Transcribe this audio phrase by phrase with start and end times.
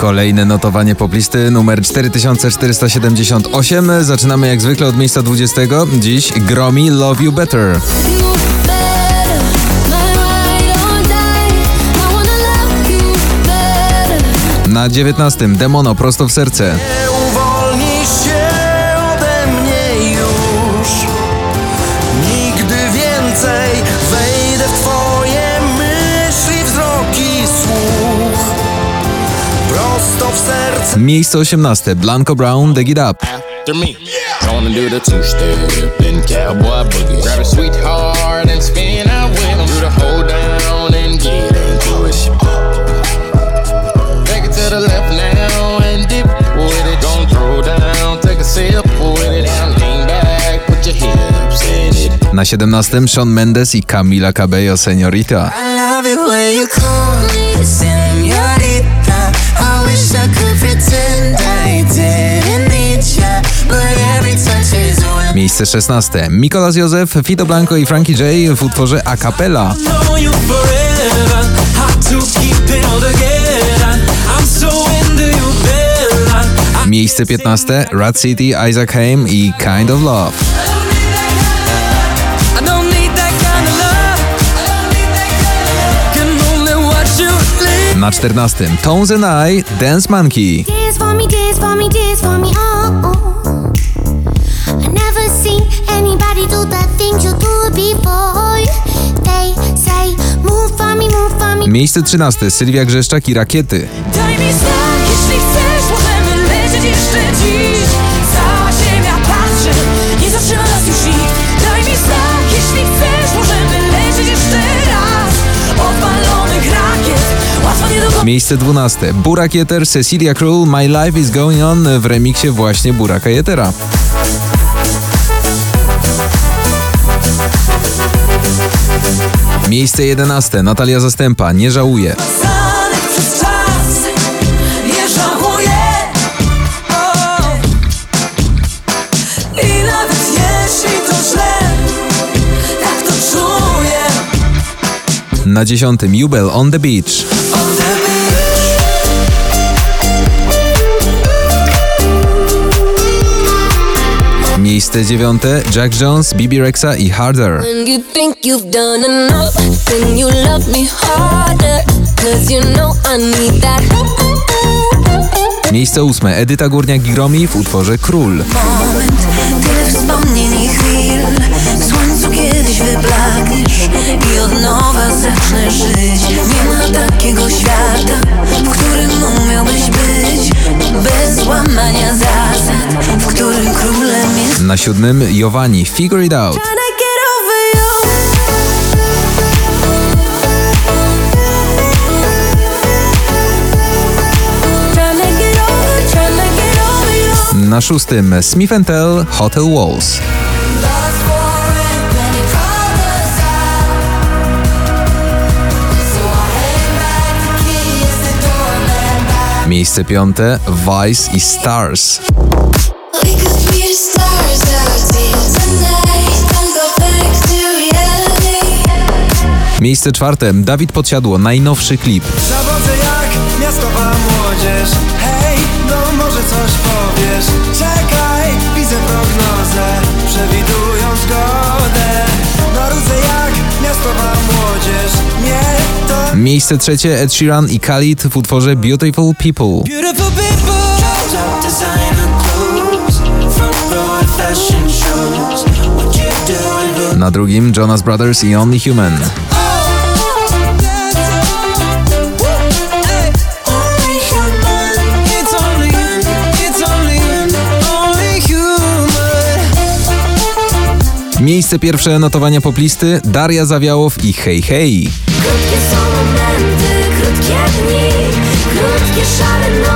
[0.00, 4.04] Kolejne notowanie poplisty numer 4478.
[4.04, 5.60] Zaczynamy jak zwykle od miejsca 20.
[6.00, 7.80] Dziś Gromi Love You Better.
[14.68, 15.48] Na 19.
[15.48, 16.78] Demono prosto w serce.
[49.78, 52.32] Lean back, put your hips in it.
[52.32, 53.06] Na 17.
[53.06, 55.52] Shawn Mendes i Camila Cabello Seniorita.
[65.58, 66.30] Miejsce 16.
[66.30, 69.74] Mikolas Józef, Fito Blanco i Frankie J w utworze a cappella.
[69.74, 71.46] know you forever.
[71.76, 73.98] Hard to keep it all together.
[74.38, 76.44] I'm so into you, Bella.
[76.84, 77.86] I Miejsce 15.
[77.92, 80.32] Rat City, Isaac Haim i Kind of Love.
[87.96, 88.78] Na 14.
[88.82, 90.62] Tones and I, Dance Monkey.
[90.62, 93.37] Dance for me, dance for me, dance for me, oh, oh.
[101.68, 102.50] Miejsce 13.
[102.50, 103.88] Sylwia Grzeszczak i Rakiety.
[104.14, 107.88] Daj mi znak, jeśli chcesz, możemy lecieć jeszcze dziś
[108.34, 109.70] Cała ziemia patrzy,
[110.22, 111.34] nie zatrzyma nas już nikt
[111.64, 114.56] Daj mi znak, jeśli chcesz, możemy lecieć jeszcze
[114.90, 115.34] raz
[115.70, 117.22] Odpalonych rakiet,
[117.64, 119.14] łatwo nie dogonić Miejsce 12.
[119.14, 123.72] Burak Jeter, Cecilia Król, My Life is Going On w remiksie właśnie Buraka Jetera.
[129.68, 130.62] Miejsce 11.
[130.62, 132.16] Natalia Zastępa, Nie.
[132.42, 134.02] Zanych przez czas,
[134.86, 135.78] nie żałuję
[136.90, 137.38] o.
[139.62, 141.52] I nawet jeśli to źle,
[142.82, 144.04] tak to czuję
[145.46, 146.00] Na 10.
[146.12, 147.24] Jubel on the Beach.
[147.54, 147.97] On the
[154.88, 155.42] Miejsce 9.
[155.74, 157.62] Jack Jones, Bibi Rexa i Harder.
[157.86, 158.00] You
[159.04, 159.54] enough,
[160.16, 160.28] you
[162.50, 162.94] you know.
[165.72, 166.26] Miejsce 8.
[166.26, 168.36] Edyta Górniak i Gromi w utworze Król.
[168.36, 169.26] moment
[169.62, 171.20] Tyle wspomnień i chwil
[171.78, 173.88] W słońcu kiedyś wyblakniesz
[174.36, 179.10] I od nowa zacznę żyć Nie ma takiego świata W którym
[179.42, 179.97] umiałbyś być
[181.08, 182.84] Bez łamania zasad
[183.18, 185.22] W którym królem jest Na 7.
[185.30, 186.58] Jowani, Figure It Out.
[197.54, 198.06] Na 6.
[198.40, 200.20] Smith Tell, Hotel Walls.
[209.68, 210.36] Miejsce 5.
[210.68, 212.20] Vice i Stars.
[217.92, 218.56] Reality.
[219.80, 220.36] Miejsce 4.
[220.54, 222.24] Dawid Podsiadło, najnowszy klip.
[222.24, 225.58] Zawodzę jak miastowa młodzież Hej,
[225.88, 227.46] no może coś powiesz
[227.78, 230.07] Czekaj, widzę prognozę
[236.38, 239.92] Miejsce trzecie Ed Sheeran i Khalid w utworze Beautiful People.
[239.94, 240.32] Beautiful
[247.16, 249.47] Na drugim Jonas Brothers i Only Human.
[261.40, 265.08] Miejsce pierwsze notowania poplisty Daria Zawiałow i Hej Hej.
[265.26, 268.10] Krótkie są momenty, krótkie dni,
[268.70, 269.87] krótkie szare